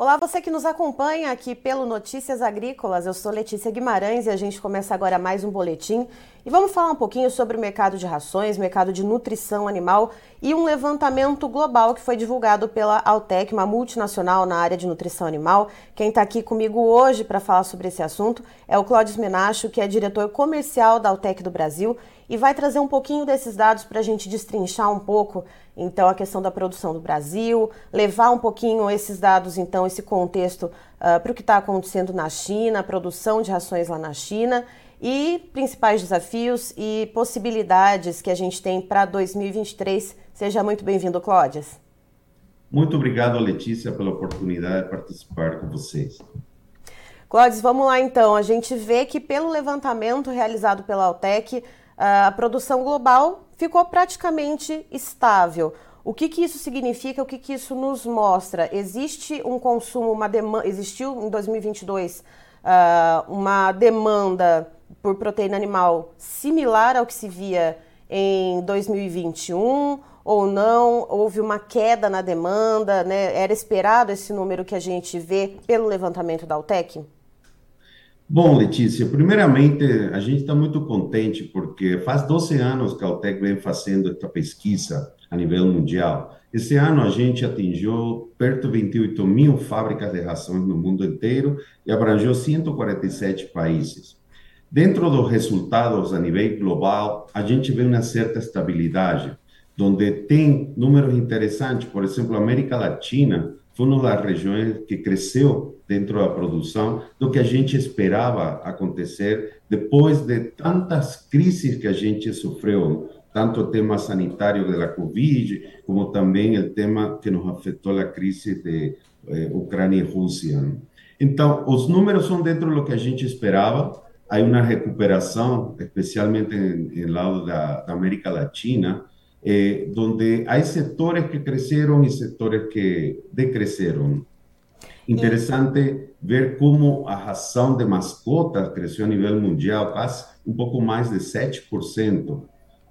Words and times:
Olá, 0.00 0.16
você 0.16 0.40
que 0.40 0.48
nos 0.48 0.64
acompanha 0.64 1.32
aqui 1.32 1.56
pelo 1.56 1.84
Notícias 1.84 2.40
Agrícolas. 2.40 3.04
Eu 3.04 3.12
sou 3.12 3.32
Letícia 3.32 3.68
Guimarães 3.68 4.26
e 4.26 4.30
a 4.30 4.36
gente 4.36 4.60
começa 4.60 4.94
agora 4.94 5.18
mais 5.18 5.42
um 5.42 5.50
boletim. 5.50 6.06
E 6.46 6.50
vamos 6.50 6.70
falar 6.70 6.92
um 6.92 6.94
pouquinho 6.94 7.28
sobre 7.32 7.56
o 7.56 7.60
mercado 7.60 7.98
de 7.98 8.06
rações, 8.06 8.56
mercado 8.56 8.92
de 8.92 9.02
nutrição 9.02 9.66
animal 9.66 10.12
e 10.40 10.54
um 10.54 10.62
levantamento 10.62 11.48
global 11.48 11.94
que 11.94 12.00
foi 12.00 12.14
divulgado 12.14 12.68
pela 12.68 13.02
Altec, 13.04 13.52
uma 13.52 13.66
multinacional 13.66 14.46
na 14.46 14.58
área 14.58 14.76
de 14.76 14.86
nutrição 14.86 15.26
animal. 15.26 15.66
Quem 15.96 16.10
está 16.10 16.22
aqui 16.22 16.44
comigo 16.44 16.78
hoje 16.78 17.24
para 17.24 17.40
falar 17.40 17.64
sobre 17.64 17.88
esse 17.88 18.00
assunto 18.00 18.44
é 18.68 18.78
o 18.78 18.84
Clóvis 18.84 19.16
Menacho, 19.16 19.68
que 19.68 19.80
é 19.80 19.88
diretor 19.88 20.28
comercial 20.28 21.00
da 21.00 21.08
Altec 21.08 21.42
do 21.42 21.50
Brasil 21.50 21.96
e 22.28 22.36
vai 22.36 22.54
trazer 22.54 22.78
um 22.78 22.88
pouquinho 22.88 23.24
desses 23.24 23.56
dados 23.56 23.84
para 23.84 24.00
a 24.00 24.02
gente 24.02 24.28
destrinchar 24.28 24.92
um 24.92 24.98
pouco, 24.98 25.44
então, 25.76 26.08
a 26.08 26.14
questão 26.14 26.42
da 26.42 26.50
produção 26.50 26.92
do 26.92 27.00
Brasil, 27.00 27.70
levar 27.92 28.30
um 28.30 28.38
pouquinho 28.38 28.90
esses 28.90 29.18
dados, 29.18 29.56
então, 29.56 29.86
esse 29.86 30.02
contexto 30.02 30.64
uh, 30.64 31.20
para 31.20 31.32
o 31.32 31.34
que 31.34 31.40
está 31.40 31.56
acontecendo 31.56 32.12
na 32.12 32.28
China, 32.28 32.80
a 32.80 32.82
produção 32.82 33.40
de 33.40 33.50
rações 33.50 33.88
lá 33.88 33.98
na 33.98 34.12
China 34.12 34.64
e 35.00 35.48
principais 35.52 36.02
desafios 36.02 36.74
e 36.76 37.10
possibilidades 37.14 38.20
que 38.20 38.30
a 38.30 38.34
gente 38.34 38.60
tem 38.60 38.80
para 38.80 39.04
2023. 39.04 40.16
Seja 40.34 40.62
muito 40.62 40.84
bem-vindo, 40.84 41.20
Clódias. 41.20 41.78
Muito 42.70 42.96
obrigado, 42.96 43.38
Letícia, 43.38 43.92
pela 43.92 44.10
oportunidade 44.10 44.84
de 44.84 44.90
participar 44.90 45.60
com 45.60 45.68
vocês. 45.68 46.18
Clóvis, 47.28 47.60
vamos 47.60 47.86
lá 47.86 48.00
então. 48.00 48.34
A 48.34 48.42
gente 48.42 48.74
vê 48.74 49.06
que 49.06 49.20
pelo 49.20 49.50
levantamento 49.50 50.30
realizado 50.30 50.82
pela 50.82 51.04
Altec, 51.04 51.62
a 51.98 52.32
produção 52.32 52.84
global 52.84 53.48
ficou 53.56 53.84
praticamente 53.84 54.86
estável. 54.90 55.74
O 56.04 56.14
que, 56.14 56.28
que 56.28 56.42
isso 56.42 56.58
significa? 56.58 57.22
O 57.22 57.26
que, 57.26 57.36
que 57.36 57.52
isso 57.52 57.74
nos 57.74 58.06
mostra? 58.06 58.70
Existe 58.72 59.42
um 59.44 59.58
consumo, 59.58 60.12
uma 60.12 60.28
demanda, 60.28 60.66
existiu 60.66 61.20
em 61.22 61.28
2022 61.28 62.20
uh, 62.20 63.30
uma 63.30 63.72
demanda 63.72 64.72
por 65.02 65.16
proteína 65.16 65.56
animal 65.56 66.14
similar 66.16 66.96
ao 66.96 67.04
que 67.04 67.12
se 67.12 67.28
via 67.28 67.76
em 68.08 68.60
2021 68.62 70.00
ou 70.24 70.46
não? 70.46 71.04
Houve 71.10 71.40
uma 71.40 71.58
queda 71.58 72.08
na 72.08 72.22
demanda? 72.22 73.02
Né? 73.02 73.36
Era 73.36 73.52
esperado 73.52 74.12
esse 74.12 74.32
número 74.32 74.64
que 74.64 74.74
a 74.74 74.80
gente 74.80 75.18
vê 75.18 75.56
pelo 75.66 75.86
levantamento 75.86 76.46
da 76.46 76.54
Altec? 76.54 77.04
Bom, 78.30 78.58
Letícia, 78.58 79.06
primeiramente, 79.06 79.82
a 80.12 80.20
gente 80.20 80.42
está 80.42 80.54
muito 80.54 80.82
contente 80.82 81.44
porque 81.44 81.96
faz 82.00 82.28
12 82.28 82.58
anos 82.58 82.92
que 82.92 83.02
a 83.02 83.06
Altec 83.06 83.40
vem 83.40 83.56
fazendo 83.56 84.10
esta 84.10 84.28
pesquisa 84.28 85.14
a 85.30 85.36
nível 85.36 85.64
mundial. 85.64 86.38
Esse 86.52 86.76
ano 86.76 87.00
a 87.00 87.08
gente 87.08 87.42
atingiu 87.42 88.30
perto 88.36 88.66
de 88.66 88.82
28 88.82 89.26
mil 89.26 89.56
fábricas 89.56 90.12
de 90.12 90.20
rações 90.20 90.60
no 90.68 90.76
mundo 90.76 91.06
inteiro 91.06 91.56
e 91.86 91.90
abrangeu 91.90 92.34
147 92.34 93.46
países. 93.46 94.18
Dentro 94.70 95.08
dos 95.08 95.30
resultados 95.30 96.12
a 96.12 96.18
nível 96.18 96.58
global, 96.58 97.28
a 97.32 97.40
gente 97.40 97.72
vê 97.72 97.82
uma 97.82 98.02
certa 98.02 98.40
estabilidade, 98.40 99.38
onde 99.80 100.12
tem 100.12 100.74
números 100.76 101.14
interessantes, 101.14 101.88
por 101.88 102.04
exemplo, 102.04 102.36
a 102.36 102.38
América 102.38 102.76
Latina 102.76 103.54
foi 103.72 103.86
uma 103.86 104.02
das 104.02 104.22
regiões 104.22 104.80
que 104.86 104.98
cresceu 104.98 105.77
dentro 105.88 106.18
da 106.18 106.28
produção 106.28 107.02
do 107.18 107.30
que 107.30 107.38
a 107.38 107.42
gente 107.42 107.74
esperava 107.76 108.60
acontecer 108.62 109.54
depois 109.70 110.20
de 110.20 110.40
tantas 110.40 111.16
crises 111.16 111.78
que 111.78 111.86
a 111.86 111.92
gente 111.92 112.32
sofreu, 112.34 113.08
tanto 113.32 113.60
o 113.60 113.66
tema 113.68 113.96
sanitário 113.96 114.70
da 114.70 114.88
Covid, 114.88 115.62
como 115.86 116.12
também 116.12 116.58
o 116.58 116.70
tema 116.70 117.18
que 117.18 117.30
nos 117.30 117.48
afetou 117.48 117.98
a 117.98 118.04
crise 118.04 118.62
de 118.62 118.96
eh, 119.26 119.50
Ucrânia 119.52 119.98
e 119.98 120.02
Rússia. 120.02 120.62
Então, 121.18 121.64
os 121.66 121.88
números 121.88 122.26
são 122.26 122.42
dentro 122.42 122.72
do 122.74 122.84
que 122.84 122.92
a 122.92 122.96
gente 122.96 123.24
esperava. 123.24 124.02
Há 124.28 124.38
uma 124.40 124.62
recuperação, 124.62 125.74
especialmente 125.80 126.54
no 126.54 127.12
lado 127.12 127.46
da, 127.46 127.80
da 127.80 127.92
América 127.94 128.30
Latina, 128.30 129.04
eh, 129.42 129.90
donde 129.94 130.44
hay 130.48 130.64
sectores 130.64 131.30
que 131.30 131.42
crecieron 131.42 132.04
y 132.04 132.10
sectores 132.10 132.62
que 132.70 133.20
decrecieron. 133.32 134.27
Interessante 135.08 136.10
ver 136.20 136.58
como 136.58 137.08
a 137.08 137.14
ração 137.14 137.76
de 137.76 137.84
mascotas 137.84 138.68
cresceu 138.74 139.06
a 139.06 139.08
nível 139.08 139.40
mundial, 139.40 139.92
quase 139.92 140.26
um 140.46 140.52
pouco 140.52 140.80
mais 140.80 141.08
de 141.10 141.16
7%, 141.16 142.42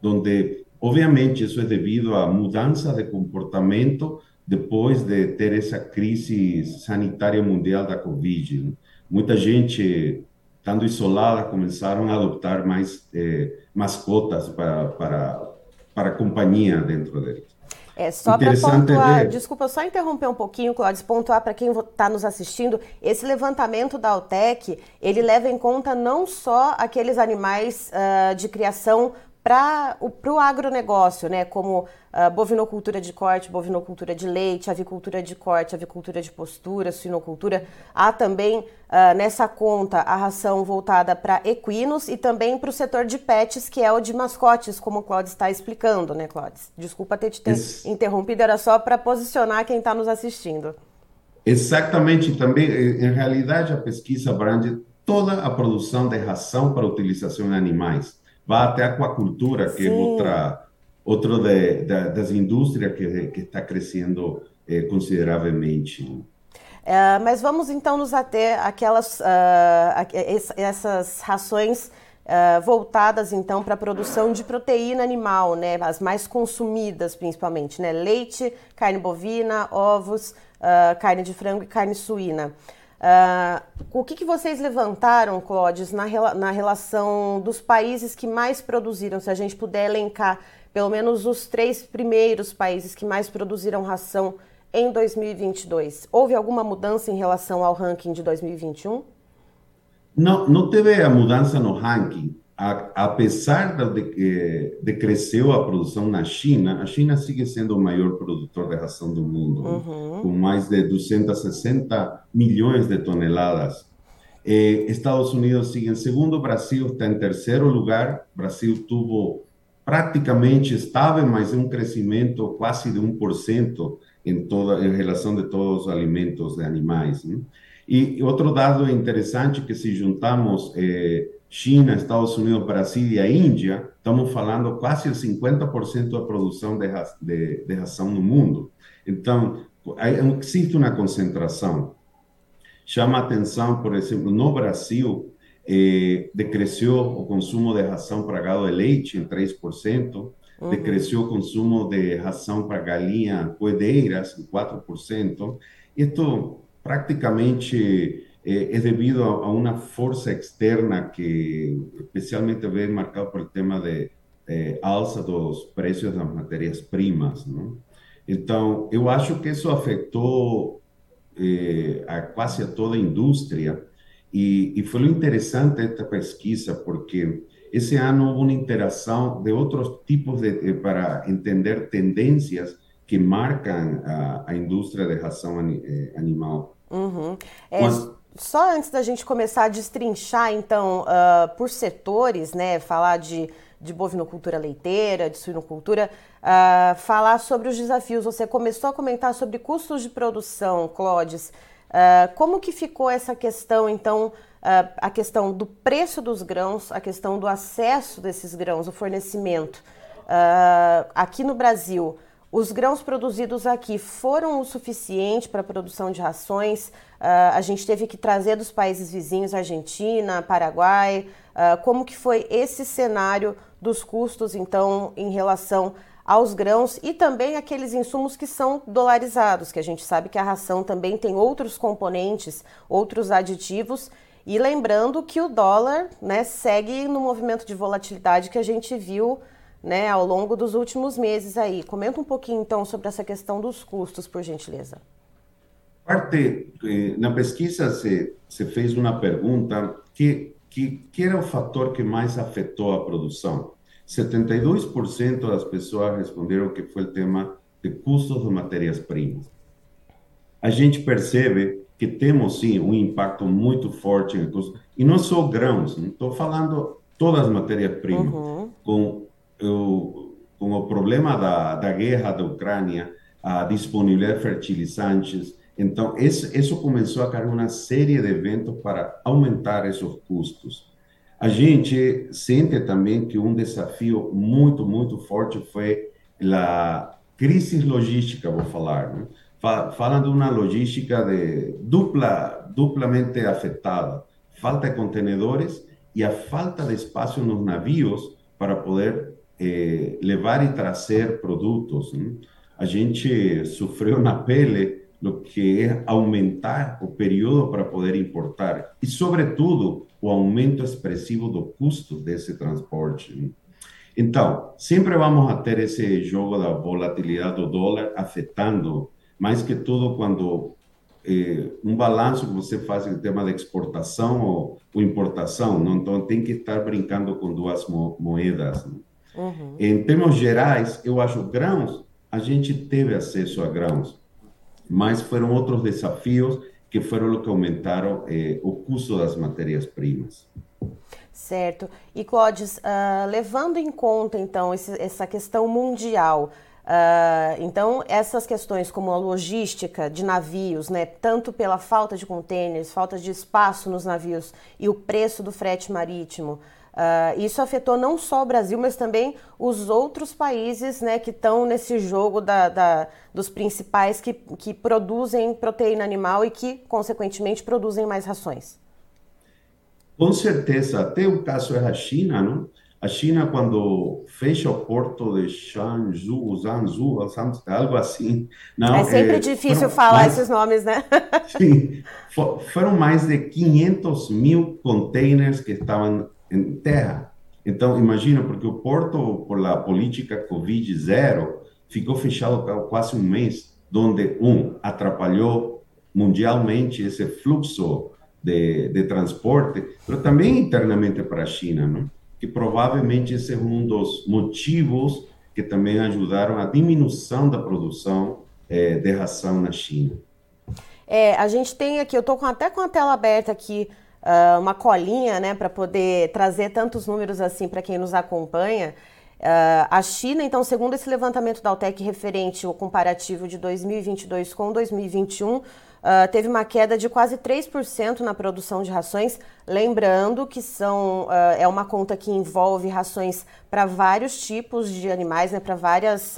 onde, 0.03 0.65
obviamente, 0.81 1.43
isso 1.43 1.61
é 1.61 1.63
devido 1.63 2.15
à 2.15 2.25
mudança 2.27 2.91
de 2.93 3.03
comportamento 3.03 4.19
depois 4.47 5.03
de 5.03 5.27
ter 5.33 5.53
essa 5.53 5.77
crise 5.77 6.65
sanitária 6.79 7.43
mundial 7.43 7.85
da 7.85 7.97
Covid. 7.97 8.73
Muita 9.09 9.37
gente, 9.37 10.23
estando 10.57 10.85
isolada, 10.85 11.43
começaram 11.49 12.09
a 12.09 12.15
adotar 12.15 12.65
mais 12.65 13.07
eh, 13.13 13.59
mascotas 13.75 14.47
para, 14.49 14.87
para 14.89 15.57
para 15.97 16.11
companhia 16.11 16.79
dentro 16.79 17.19
dele. 17.19 17.43
É, 17.97 18.11
só 18.11 18.37
para 18.37 18.53
pontuar, 18.55 19.21
ver. 19.21 19.29
desculpa, 19.29 19.67
só 19.67 19.83
interromper 19.83 20.27
um 20.27 20.33
pouquinho, 20.33 20.71
Cláudio, 20.75 21.03
pontuar 21.03 21.41
para 21.41 21.51
quem 21.51 21.71
está 21.71 22.07
nos 22.07 22.23
assistindo, 22.23 22.79
esse 23.01 23.25
levantamento 23.25 23.97
da 23.97 24.09
Altec, 24.09 24.77
ele 25.01 25.19
leva 25.19 25.49
em 25.49 25.57
conta 25.57 25.95
não 25.95 26.27
só 26.27 26.75
aqueles 26.77 27.17
animais 27.17 27.91
uh, 27.91 28.35
de 28.35 28.47
criação 28.47 29.13
para 29.47 29.95
o 30.01 30.37
agronegócio, 30.37 31.29
né, 31.29 31.45
como 31.45 31.87
uh, 32.13 32.29
bovinocultura 32.35 32.99
de 32.99 33.13
corte, 33.13 33.49
bovinocultura 33.49 34.13
de 34.13 34.27
leite, 34.27 34.69
avicultura 34.69 35.23
de 35.23 35.35
corte, 35.35 35.73
avicultura 35.73 36.21
de 36.21 36.29
postura, 36.29 36.91
suinocultura. 36.91 37.63
Há 37.95 38.11
também 38.11 38.59
uh, 38.59 39.15
nessa 39.15 39.47
conta 39.47 39.99
a 39.99 40.17
ração 40.17 40.65
voltada 40.65 41.15
para 41.15 41.39
equinos 41.45 42.09
e 42.09 42.17
também 42.17 42.57
para 42.57 42.69
o 42.69 42.73
setor 42.73 43.05
de 43.05 43.17
pets, 43.17 43.69
que 43.69 43.81
é 43.81 43.89
o 43.89 44.01
de 44.01 44.13
mascotes, 44.13 44.81
como 44.81 44.99
o 44.99 45.03
Cláudio 45.03 45.29
está 45.29 45.49
explicando, 45.49 46.13
né, 46.13 46.27
Cláudio? 46.27 46.59
Desculpa 46.77 47.17
ter 47.17 47.29
te 47.29 47.39
ter 47.39 47.55
interrompido, 47.85 48.43
era 48.43 48.57
só 48.57 48.77
para 48.77 48.97
posicionar 48.97 49.63
quem 49.63 49.77
está 49.77 49.93
nos 49.93 50.09
assistindo. 50.09 50.75
Exatamente, 51.45 52.35
também, 52.35 52.69
em 52.69 53.13
realidade, 53.13 53.71
a 53.71 53.77
pesquisa 53.77 54.31
abrange 54.31 54.77
toda 55.05 55.41
a 55.41 55.49
produção 55.49 56.09
de 56.09 56.17
ração 56.17 56.73
para 56.73 56.85
utilização 56.85 57.45
em 57.45 57.55
animais 57.55 58.16
vai 58.47 58.65
até 58.65 58.83
a 58.83 58.87
aquacultura, 58.87 59.69
que 59.69 59.83
Sim. 59.83 59.89
é 59.89 59.91
outra, 59.91 60.67
outro 61.03 61.37
de, 61.39 61.83
de, 61.83 62.09
das 62.09 62.31
indústrias 62.31 62.95
que, 62.95 63.27
que 63.27 63.41
está 63.41 63.61
crescendo 63.61 64.41
eh, 64.67 64.83
consideravelmente. 64.83 66.25
É, 66.83 67.19
mas 67.19 67.41
vamos 67.41 67.69
então 67.69 67.97
nos 67.97 68.13
ater 68.13 68.57
aquelas 68.65 69.19
uh, 69.19 69.23
essas 70.55 71.19
rações 71.19 71.91
uh, 72.27 72.61
voltadas 72.61 73.33
então 73.33 73.61
para 73.61 73.73
a 73.73 73.77
produção 73.77 74.31
de 74.31 74.41
proteína 74.41 75.03
animal, 75.03 75.55
né? 75.55 75.77
As 75.81 75.99
mais 75.99 76.25
consumidas 76.27 77.13
principalmente, 77.13 77.81
né? 77.81 77.91
Leite, 77.91 78.53
carne 78.73 78.99
bovina, 78.99 79.67
ovos, 79.69 80.31
uh, 80.31 80.97
carne 81.01 81.23
de 81.23 81.33
frango 81.33 81.63
e 81.63 81.67
carne 81.67 81.93
suína. 81.93 82.53
Uh, 82.99 83.61
o 83.91 84.03
que, 84.03 84.15
que, 84.15 84.25
vocês 84.25 84.59
levantaram, 84.59 85.39
Clóvis, 85.39 85.91
na, 85.91 86.05
na 86.33 86.51
relação 86.51 87.39
dos 87.41 87.61
países 87.61 88.15
que 88.15 88.25
mais 88.25 88.59
produziram? 88.59 89.19
Se 89.19 89.29
a 89.29 89.35
gente 89.35 89.55
puder 89.55 89.85
elencar 89.85 90.39
pelo 90.73 90.89
menos 90.89 91.25
os 91.25 91.47
três 91.47 91.81
primeiros 91.81 92.53
países 92.53 92.93
que 92.93 93.05
mais 93.05 93.29
produziram 93.29 93.81
ração 93.81 94.35
em 94.73 94.91
2022. 94.91 96.07
Houve 96.11 96.35
alguma 96.35 96.63
mudança 96.63 97.11
em 97.11 97.17
relação 97.17 97.63
ao 97.63 97.73
ranking 97.73 98.13
de 98.13 98.21
2021? 98.21 99.03
Não, 100.15 100.47
não 100.47 100.69
teve 100.69 101.01
a 101.01 101.09
mudança 101.09 101.59
no 101.59 101.73
ranking 101.73 102.35
a, 102.57 103.05
apesar 103.05 103.75
de 103.93 104.01
que 104.01 104.79
decresceu 104.81 105.51
a 105.51 105.63
produção 105.63 106.07
na 106.07 106.23
China, 106.23 106.81
a 106.81 106.87
China 106.87 107.15
sigue 107.15 107.45
sendo 107.45 107.77
o 107.77 107.79
maior 107.79 108.17
produtor 108.17 108.69
de 108.69 108.75
ração 108.75 109.13
do 109.13 109.21
mundo, 109.21 109.61
uhum. 109.61 110.21
com 110.23 110.29
mais 110.29 110.67
de 110.67 110.81
260 110.81 112.23
milhões 112.33 112.87
de 112.87 112.97
toneladas. 112.97 113.85
Eh, 114.43 114.85
Estados 114.89 115.33
Unidos 115.33 115.71
sigue 115.71 115.89
em 115.89 115.95
segundo, 115.95 116.41
Brasil 116.41 116.87
está 116.87 117.05
em 117.05 117.19
terceiro 117.19 117.67
lugar. 117.67 118.25
Brasil 118.33 118.85
tuvo 118.87 119.43
praticamente 119.85 120.73
estável, 120.73 121.27
mas 121.27 121.53
um 121.53 121.69
crescimento 121.69 122.55
quase 122.57 122.91
de 122.91 122.99
1% 122.99 123.97
em 124.25 124.45
toda 124.47 124.83
em 124.83 124.95
relação 124.95 125.35
de 125.35 125.43
todos 125.43 125.83
os 125.83 125.89
alimentos 125.89 126.55
de 126.55 126.63
animais. 126.63 127.23
Né? 127.23 127.39
E 127.87 128.21
outro 128.23 128.51
dado 128.53 128.89
interessante 128.89 129.61
que 129.61 129.75
se 129.75 129.95
juntamos 129.95 130.73
eh, 130.75 131.29
China, 131.49 131.95
Estados 131.95 132.37
Unidos, 132.37 132.65
Brasil 132.65 133.07
e 133.07 133.19
a 133.19 133.29
Índia, 133.29 133.89
estamos 133.97 134.31
falando 134.31 134.77
quase 134.77 135.09
o 135.09 135.13
50% 135.13 136.09
da 136.09 136.21
produção 136.21 136.77
de, 136.77 136.87
de, 137.21 137.65
de 137.65 137.73
ração 137.75 138.11
no 138.11 138.21
mundo. 138.21 138.71
Então, 139.05 139.65
existe 140.39 140.75
uma 140.75 140.91
concentração. 140.91 141.95
Chama 142.85 143.19
atenção, 143.19 143.81
por 143.81 143.95
exemplo, 143.95 144.31
no 144.31 144.51
Brasil, 144.53 145.33
eh, 145.65 146.29
decresceu 146.33 146.97
o 146.99 147.25
consumo 147.25 147.73
de 147.73 147.81
ração 147.81 148.23
para 148.23 148.41
gado 148.41 148.65
de 148.65 148.71
leite 148.71 149.17
em 149.17 149.25
3%, 149.25 150.31
uhum. 150.61 150.69
decresceu 150.69 151.21
o 151.21 151.27
consumo 151.27 151.89
de 151.89 152.15
ração 152.15 152.67
para 152.67 152.79
galinha 152.79 153.55
coedeiras 153.59 154.37
em 154.37 154.45
4%. 154.45 155.57
Isto 155.95 156.61
praticamente 156.83 158.26
é, 158.47 158.77
é 158.77 158.79
devido 158.79 159.23
a, 159.23 159.27
a, 159.27 159.51
uma 159.51 159.75
força 159.75 160.31
externa 160.31 161.09
que 161.09 161.77
especialmente 161.99 162.65
vem 162.67 162.87
marcado 162.87 163.29
por 163.29 163.41
o 163.41 163.45
tema 163.45 163.81
de 163.81 164.09
é, 164.47 164.79
alça 164.81 165.21
dos 165.21 165.65
preços 165.75 166.13
das 166.13 166.33
matérias-primas. 166.33 167.45
Então, 168.25 168.89
eu 168.89 169.09
acho 169.09 169.39
que 169.39 169.49
isso 169.49 169.69
afetou 169.69 170.81
eh, 171.37 172.03
a 172.07 172.21
quase 172.21 172.63
a 172.63 172.67
toda 172.67 172.95
a 172.95 172.99
indústria 172.99 173.85
e, 174.33 174.73
e 174.75 174.83
foi 174.83 175.03
interessante 175.03 175.81
esta 175.81 176.05
pesquisa 176.05 176.73
porque 176.73 177.43
esse 177.71 177.95
ano 177.95 178.29
houve 178.29 178.41
uma 178.41 178.53
interação 178.53 179.43
de 179.43 179.51
outros 179.51 180.05
tipos 180.05 180.41
de, 180.41 180.73
para 180.75 181.23
entender 181.27 181.89
tendências 181.89 182.77
que 183.05 183.17
marcam 183.17 184.01
a, 184.05 184.45
a 184.47 184.55
indústria 184.55 185.05
de 185.07 185.15
ração 185.15 185.59
eh, 185.59 186.13
animal. 186.17 186.77
Uhum. 186.89 187.37
É, 187.69 187.81
Mas, 187.81 188.16
só 188.37 188.75
antes 188.75 188.89
da 188.89 189.01
gente 189.01 189.25
começar 189.25 189.65
a 189.65 189.67
destrinchar, 189.67 190.53
então, 190.53 191.01
uh, 191.01 191.55
por 191.55 191.69
setores, 191.69 192.53
né, 192.53 192.79
falar 192.79 193.17
de, 193.17 193.49
de 193.79 193.93
bovinocultura 193.93 194.57
leiteira, 194.57 195.29
de 195.29 195.37
suinocultura, 195.37 196.09
uh, 196.41 196.95
falar 196.95 197.39
sobre 197.39 197.67
os 197.67 197.77
desafios. 197.77 198.25
Você 198.25 198.45
começou 198.45 198.89
a 198.89 198.93
comentar 198.93 199.33
sobre 199.33 199.59
custos 199.59 200.01
de 200.01 200.09
produção, 200.09 200.87
Clodes. 200.87 201.51
Uh, 201.89 202.33
como 202.35 202.59
que 202.59 202.71
ficou 202.71 203.09
essa 203.09 203.35
questão, 203.35 203.87
então, 203.87 204.31
a 204.97 205.09
questão 205.09 205.53
do 205.53 205.65
preço 205.65 206.21
dos 206.21 206.41
grãos, 206.41 206.91
a 206.91 206.99
questão 206.99 207.39
do 207.39 207.47
acesso 207.47 208.19
desses 208.19 208.53
grãos, 208.53 208.87
o 208.87 208.91
fornecimento? 208.91 209.81
aqui 211.15 211.41
no 211.41 211.55
Brasil, 211.55 212.19
os 212.51 212.71
grãos 212.71 213.01
produzidos 213.01 213.67
aqui 213.67 213.97
foram 213.97 214.61
o 214.61 214.65
suficiente 214.65 215.49
para 215.49 215.61
a 215.61 215.63
produção 215.63 216.11
de 216.11 216.21
rações? 216.21 216.87
Uh, 216.87 217.53
a 217.53 217.61
gente 217.61 217.85
teve 217.85 218.07
que 218.07 218.15
trazer 218.15 218.55
dos 218.55 218.71
países 218.71 219.11
vizinhos, 219.11 219.53
Argentina, 219.53 220.41
Paraguai. 220.41 221.27
Uh, 221.51 221.81
como 221.83 222.05
que 222.05 222.15
foi 222.15 222.47
esse 222.49 222.85
cenário 222.85 223.57
dos 223.81 224.03
custos, 224.03 224.55
então, 224.55 225.11
em 225.17 225.29
relação 225.29 225.95
aos 226.25 226.53
grãos 226.53 226.99
e 227.03 227.13
também 227.13 227.55
aqueles 227.55 227.93
insumos 227.93 228.35
que 228.35 228.47
são 228.47 228.81
dolarizados, 228.85 229.71
que 229.71 229.79
a 229.79 229.83
gente 229.83 230.03
sabe 230.03 230.27
que 230.27 230.37
a 230.37 230.43
ração 230.43 230.83
também 230.83 231.17
tem 231.17 231.35
outros 231.35 231.77
componentes, 231.77 232.63
outros 232.89 233.29
aditivos. 233.31 234.09
E 234.45 234.57
lembrando 234.57 235.21
que 235.21 235.41
o 235.41 235.49
dólar 235.49 236.09
né, 236.21 236.45
segue 236.45 237.07
no 237.07 237.19
movimento 237.19 237.65
de 237.65 237.75
volatilidade 237.75 238.49
que 238.49 238.57
a 238.57 238.63
gente 238.63 238.97
viu 238.97 239.39
né, 239.83 240.09
ao 240.09 240.25
longo 240.25 240.55
dos 240.55 240.73
últimos 240.73 241.17
meses 241.17 241.57
aí. 241.57 241.83
Comenta 241.83 242.19
um 242.19 242.23
pouquinho 242.23 242.61
então 242.61 242.83
sobre 242.83 243.07
essa 243.07 243.23
questão 243.23 243.61
dos 243.61 243.83
custos, 243.83 244.27
por 244.27 244.43
gentileza. 244.43 245.01
Parte, 246.05 246.73
eh, 246.83 247.15
na 247.17 247.31
pesquisa 247.31 247.91
se, 247.91 248.33
se 248.47 248.65
fez 248.65 248.95
uma 248.95 249.19
pergunta 249.19 249.95
que, 250.13 250.55
que, 250.69 251.05
que 251.11 251.23
era 251.23 251.37
o 251.37 251.43
fator 251.43 251.91
que 251.91 252.03
mais 252.03 252.37
afetou 252.37 252.93
a 252.93 253.05
produção. 253.05 253.73
72% 254.07 255.39
das 255.41 255.65
pessoas 255.65 256.17
responderam 256.17 256.69
que 256.69 256.83
foi 256.83 257.03
o 257.03 257.11
tema 257.11 257.57
de 257.83 257.89
custos 257.89 258.41
de 258.41 258.49
matérias-primas. 258.49 259.51
A 260.61 260.69
gente 260.69 260.99
percebe 261.01 261.83
que 261.97 262.07
temos 262.07 262.59
sim 262.59 262.79
um 262.79 262.93
impacto 262.93 263.45
muito 263.45 263.91
forte 263.91 264.37
em 264.37 264.49
custos, 264.49 264.79
e 264.97 265.03
não 265.03 265.17
só 265.17 265.47
grãos, 265.47 265.97
estou 265.97 266.31
falando 266.31 266.97
todas 267.17 267.41
as 267.41 267.49
matérias-primas, 267.49 268.33
uhum. 268.33 268.69
com 268.83 269.26
eu, 269.59 270.37
com 270.59 270.71
o 270.71 270.87
problema 270.87 271.35
da, 271.35 271.75
da 271.75 271.91
guerra 271.91 272.31
da 272.31 272.43
Ucrânia, 272.43 273.13
a 273.41 273.63
disponibilidade 273.63 274.37
de 274.37 274.43
fertilizantes, 274.43 275.57
então 275.77 276.17
isso, 276.17 276.57
isso 276.57 276.81
começou 276.81 277.23
a 277.23 277.29
criar 277.29 277.45
uma 277.45 277.69
série 277.69 278.19
de 278.19 278.27
eventos 278.27 278.75
para 278.81 279.21
aumentar 279.23 279.87
esses 279.87 280.01
custos. 280.27 280.91
A 281.39 281.47
gente 281.47 282.29
sente 282.31 282.79
também 282.79 283.27
que 283.27 283.37
um 283.37 283.53
desafio 283.53 284.31
muito, 284.33 284.83
muito 284.83 285.19
forte 285.19 285.59
foi 285.71 286.09
a 286.41 287.15
crise 287.37 287.79
logística, 287.81 288.49
vou 288.49 288.65
falar. 288.65 289.13
Né? 289.13 289.27
De 290.23 290.29
uma 290.29 290.49
logística 290.49 291.23
de 291.23 291.75
dupla, 291.79 292.71
duplamente 292.75 293.39
afetada. 293.41 294.23
Falta 294.59 294.89
de 294.89 294.95
contenedores 294.95 295.85
e 296.15 296.23
a 296.23 296.31
falta 296.31 296.83
de 296.83 296.95
espaço 296.95 297.39
nos 297.41 297.63
navios 297.63 298.35
para 298.57 298.75
poder 298.75 299.36
eh, 299.59 300.17
levar 300.21 300.63
e 300.63 300.73
trazer 300.73 301.41
produtos. 301.41 302.13
Né? 302.13 302.33
A 302.77 302.85
gente 302.85 303.65
sofreu 303.65 304.19
na 304.19 304.35
pele 304.35 305.07
o 305.23 305.41
que 305.41 305.81
é 305.81 306.03
aumentar 306.05 306.99
o 307.01 307.07
período 307.07 307.69
para 307.69 307.83
poder 307.83 308.15
importar 308.15 308.95
e, 309.01 309.07
sobretudo, 309.07 310.05
o 310.21 310.29
aumento 310.29 310.83
expressivo 310.83 311.49
do 311.49 311.63
custo 311.63 312.19
desse 312.19 312.57
transporte. 312.57 313.35
Né? 313.35 313.49
Então, 314.15 314.73
sempre 314.77 315.15
vamos 315.15 315.51
a 315.51 315.57
ter 315.57 315.79
esse 315.79 316.23
jogo 316.23 316.57
da 316.57 316.73
volatilidade 316.73 317.55
do 317.57 317.67
dólar 317.67 318.13
afetando, 318.15 319.11
mais 319.37 319.61
que 319.61 319.75
tudo 319.75 320.15
quando 320.15 320.75
eh, 321.23 321.69
um 321.83 321.95
balanço 321.95 322.47
que 322.47 322.53
você 322.53 322.79
faz 322.79 323.05
em 323.05 323.19
tema 323.19 323.43
de 323.43 323.53
exportação 323.53 324.41
ou, 324.41 324.77
ou 324.93 325.01
importação, 325.01 325.79
não? 325.79 325.97
então 325.97 326.25
tem 326.25 326.43
que 326.43 326.53
estar 326.53 326.79
brincando 326.83 327.35
com 327.35 327.53
duas 327.53 327.87
mo 327.87 328.17
moedas. 328.19 328.85
Né? 328.85 328.93
Uhum. 329.37 329.75
Em 329.79 330.03
termos 330.03 330.35
gerais, 330.35 330.99
eu 331.05 331.21
acho 331.21 331.43
grãos, 331.43 332.03
a 332.31 332.39
gente 332.39 332.73
teve 332.73 333.13
acesso 333.13 333.63
a 333.63 333.67
grãos, 333.67 334.19
mas 334.89 335.21
foram 335.21 335.53
outros 335.53 335.83
desafios 335.83 336.59
que 336.89 337.01
foram 337.01 337.33
o 337.33 337.41
que 337.41 337.49
aumentaram 337.49 338.23
eh, 338.27 338.59
o 338.63 338.71
custo 338.71 339.17
das 339.17 339.35
matérias-primas. 339.35 340.47
Certo. 341.31 341.89
E 342.15 342.23
Clodes, 342.23 342.77
uh, 342.77 343.29
levando 343.29 343.77
em 343.77 343.91
conta 343.91 344.39
então 344.39 344.73
esse, 344.73 344.99
essa 344.99 345.27
questão 345.27 345.67
mundial, 345.67 346.49
uh, 346.83 347.61
então 347.61 348.03
essas 348.07 348.47
questões 348.47 348.89
como 348.89 349.11
a 349.11 349.17
logística 349.17 350.09
de 350.09 350.25
navios, 350.25 350.89
né, 350.89 351.05
tanto 351.05 351.53
pela 351.53 351.77
falta 351.77 352.17
de 352.17 352.25
contêineres, 352.25 352.91
falta 352.91 353.19
de 353.19 353.29
espaço 353.29 353.89
nos 353.89 354.03
navios 354.03 354.51
e 354.79 354.89
o 354.89 354.95
preço 354.95 355.43
do 355.43 355.51
frete 355.51 355.91
marítimo, 355.91 356.59
Uh, 356.97 357.39
isso 357.39 357.61
afetou 357.61 357.95
não 357.95 358.17
só 358.17 358.41
o 358.41 358.45
Brasil, 358.45 358.75
mas 358.75 358.95
também 358.95 359.35
os 359.59 359.87
outros 359.87 360.33
países 360.33 360.99
né, 360.99 361.19
que 361.19 361.29
estão 361.29 361.63
nesse 361.63 361.99
jogo 361.99 362.41
da, 362.41 362.69
da, 362.69 363.07
dos 363.31 363.47
principais 363.47 364.19
que, 364.19 364.33
que 364.33 364.73
produzem 364.73 365.53
proteína 365.53 366.03
animal 366.03 366.43
e 366.43 366.49
que, 366.49 366.81
consequentemente, 366.89 367.61
produzem 367.61 368.07
mais 368.07 368.25
rações. 368.25 368.79
Com 370.17 370.33
certeza. 370.33 371.01
Até 371.01 371.27
o 371.27 371.43
caso 371.43 371.75
é 371.75 371.85
a 371.85 371.93
China, 371.93 372.41
não? 372.41 372.67
A 372.99 373.07
China, 373.07 373.45
quando 373.45 374.25
fecha 374.27 374.67
o 374.71 374.79
porto 374.83 375.39
de 375.39 375.49
Shangzhou, 375.49 376.57
Zhangzhou, 376.57 377.19
algo 377.67 377.95
assim. 377.95 378.49
Não, 378.75 378.95
é 378.95 379.03
sempre 379.03 379.35
é, 379.35 379.39
difícil 379.39 379.87
falar 379.87 380.21
mais, 380.21 380.33
esses 380.33 380.49
nomes, 380.49 380.83
né? 380.83 381.03
sim. 381.55 382.03
Foram 382.73 382.97
mais 382.97 383.27
de 383.27 383.37
500 383.37 384.31
mil 384.31 384.79
containers 384.81 385.61
que 385.61 385.73
estavam 385.73 386.27
em 386.51 386.75
terra. 386.75 387.33
Então, 387.65 387.97
imagina, 387.97 388.43
porque 388.43 388.65
o 388.65 388.75
porto, 388.75 389.45
por 389.47 389.59
la 389.59 389.77
política 389.77 390.47
Covid-0, 390.49 391.55
ficou 391.89 392.15
fechado 392.15 392.63
quase 392.87 393.15
um 393.15 393.21
mês, 393.21 393.77
onde, 393.93 394.37
um, 394.39 394.75
atrapalhou 394.81 395.83
mundialmente 396.13 397.03
esse 397.03 397.25
fluxo 397.27 398.11
de, 398.41 398.89
de 398.89 399.03
transporte, 399.03 399.83
mas 400.07 400.21
também 400.21 400.59
internamente 400.59 401.21
para 401.23 401.43
a 401.43 401.45
China, 401.45 401.87
não? 401.87 402.09
que 402.39 402.47
provavelmente 402.47 403.33
esse 403.33 403.53
é 403.53 403.57
um 403.57 403.85
dos 403.85 404.25
motivos 404.27 405.27
que 405.53 405.63
também 405.63 405.99
ajudaram 405.99 406.57
a 406.57 406.65
diminuição 406.65 407.49
da 407.49 407.57
produção 407.57 408.43
eh, 408.69 408.95
de 408.99 409.11
ração 409.11 409.59
na 409.59 409.71
China. 409.71 410.13
É, 411.07 411.35
a 411.35 411.47
gente 411.47 411.75
tem 411.75 411.99
aqui, 411.99 412.15
eu 412.15 412.19
estou 412.19 412.37
até 412.43 412.69
com 412.69 412.81
a 412.81 412.89
tela 412.89 413.13
aberta 413.13 413.51
aqui, 413.51 413.89
uh, 414.27 414.59
uma 414.59 414.73
colinha, 414.73 415.39
né, 415.39 415.55
para 415.55 415.69
poder 415.69 416.31
trazer 416.31 416.69
tantos 416.71 417.07
números 417.07 417.39
assim 417.39 417.67
para 417.67 417.81
quem 417.81 417.97
nos 417.97 418.13
acompanha. 418.13 418.93
Uh, 419.39 419.85
a 419.91 420.01
China, 420.01 420.43
então, 420.43 420.63
segundo 420.63 420.95
esse 420.95 421.09
levantamento 421.09 421.61
da 421.61 421.69
Altec 421.69 422.03
referente 422.03 422.65
ao 422.65 422.73
comparativo 422.73 423.47
de 423.47 423.57
2022 423.57 424.53
com 424.53 424.73
2021, 424.73 425.57
uh, 425.57 425.63
ah, 426.03 426.27
teve 426.27 426.47
uma 426.47 426.63
queda 426.63 426.97
de 426.97 427.07
quase 427.09 427.37
3% 427.37 428.21
na 428.21 428.33
produção 428.33 428.81
de 428.81 428.89
rações. 428.89 429.39
Lembrando 429.67 430.47
que 430.47 430.61
são, 430.61 431.25
uh, 431.25 431.55
é 431.57 431.67
uma 431.67 431.85
conta 431.85 432.17
que 432.17 432.31
envolve 432.31 432.87
rações 432.87 433.45
para 433.69 433.85
vários 433.85 434.41
tipos 434.41 434.89
de 434.89 435.11
animais, 435.11 435.51
né, 435.51 435.59
para 435.59 435.75
várias, 435.75 436.37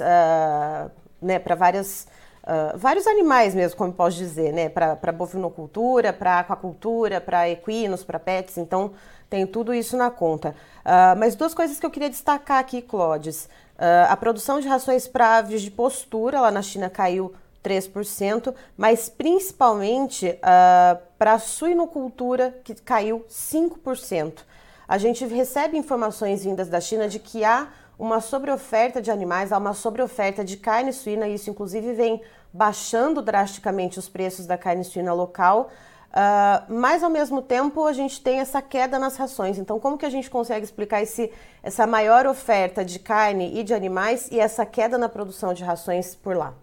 né, 1.22 1.38
para 1.38 1.54
várias 1.54 2.06
Uh, 2.42 2.76
vários 2.78 3.06
animais 3.06 3.54
mesmo, 3.54 3.76
como 3.76 3.92
posso 3.92 4.16
dizer, 4.16 4.52
né? 4.52 4.68
Para 4.68 5.12
bovinocultura, 5.12 6.12
para 6.12 6.40
aquacultura, 6.40 7.20
para 7.20 7.48
equinos, 7.48 8.02
para 8.02 8.18
pets, 8.18 8.56
então 8.56 8.92
tem 9.28 9.46
tudo 9.46 9.74
isso 9.74 9.96
na 9.96 10.10
conta. 10.10 10.54
Uh, 10.80 11.18
mas 11.18 11.34
duas 11.34 11.52
coisas 11.52 11.78
que 11.78 11.84
eu 11.84 11.90
queria 11.90 12.08
destacar 12.08 12.58
aqui, 12.58 12.80
Clodes. 12.80 13.44
Uh, 13.76 14.08
a 14.08 14.16
produção 14.16 14.58
de 14.58 14.66
rações 14.66 15.06
para 15.06 15.36
aves 15.38 15.62
de 15.62 15.70
postura 15.70 16.40
lá 16.40 16.50
na 16.50 16.62
China 16.62 16.88
caiu 16.88 17.34
3%, 17.62 18.54
mas 18.76 19.10
principalmente 19.10 20.38
para 21.18 21.34
a 21.34 21.38
suinocultura, 21.38 22.58
que 22.64 22.74
caiu 22.74 23.22
5%. 23.28 24.38
A 24.88 24.96
gente 24.96 25.26
recebe 25.26 25.76
informações 25.76 26.42
vindas 26.42 26.68
da 26.68 26.80
China 26.80 27.06
de 27.06 27.18
que 27.18 27.44
há 27.44 27.68
uma 28.00 28.18
sobreoferta 28.18 29.02
de 29.02 29.10
animais, 29.10 29.52
há 29.52 29.58
uma 29.58 29.74
sobreoferta 29.74 30.42
de 30.42 30.56
carne 30.56 30.90
suína, 30.90 31.28
e 31.28 31.34
isso 31.34 31.50
inclusive 31.50 31.92
vem 31.92 32.22
baixando 32.50 33.20
drasticamente 33.20 33.98
os 33.98 34.08
preços 34.08 34.46
da 34.46 34.56
carne 34.56 34.82
suína 34.82 35.12
local. 35.12 35.70
Uh, 36.10 36.74
mas 36.74 37.04
ao 37.04 37.10
mesmo 37.10 37.40
tempo 37.40 37.86
a 37.86 37.92
gente 37.92 38.20
tem 38.20 38.40
essa 38.40 38.60
queda 38.62 38.98
nas 38.98 39.16
rações. 39.16 39.58
Então, 39.58 39.78
como 39.78 39.98
que 39.98 40.06
a 40.06 40.10
gente 40.10 40.30
consegue 40.30 40.64
explicar 40.64 41.02
esse, 41.02 41.30
essa 41.62 41.86
maior 41.86 42.26
oferta 42.26 42.84
de 42.84 42.98
carne 42.98 43.60
e 43.60 43.62
de 43.62 43.74
animais 43.74 44.28
e 44.32 44.40
essa 44.40 44.64
queda 44.64 44.96
na 44.96 45.08
produção 45.08 45.52
de 45.52 45.62
rações 45.62 46.16
por 46.16 46.34
lá? 46.34 46.54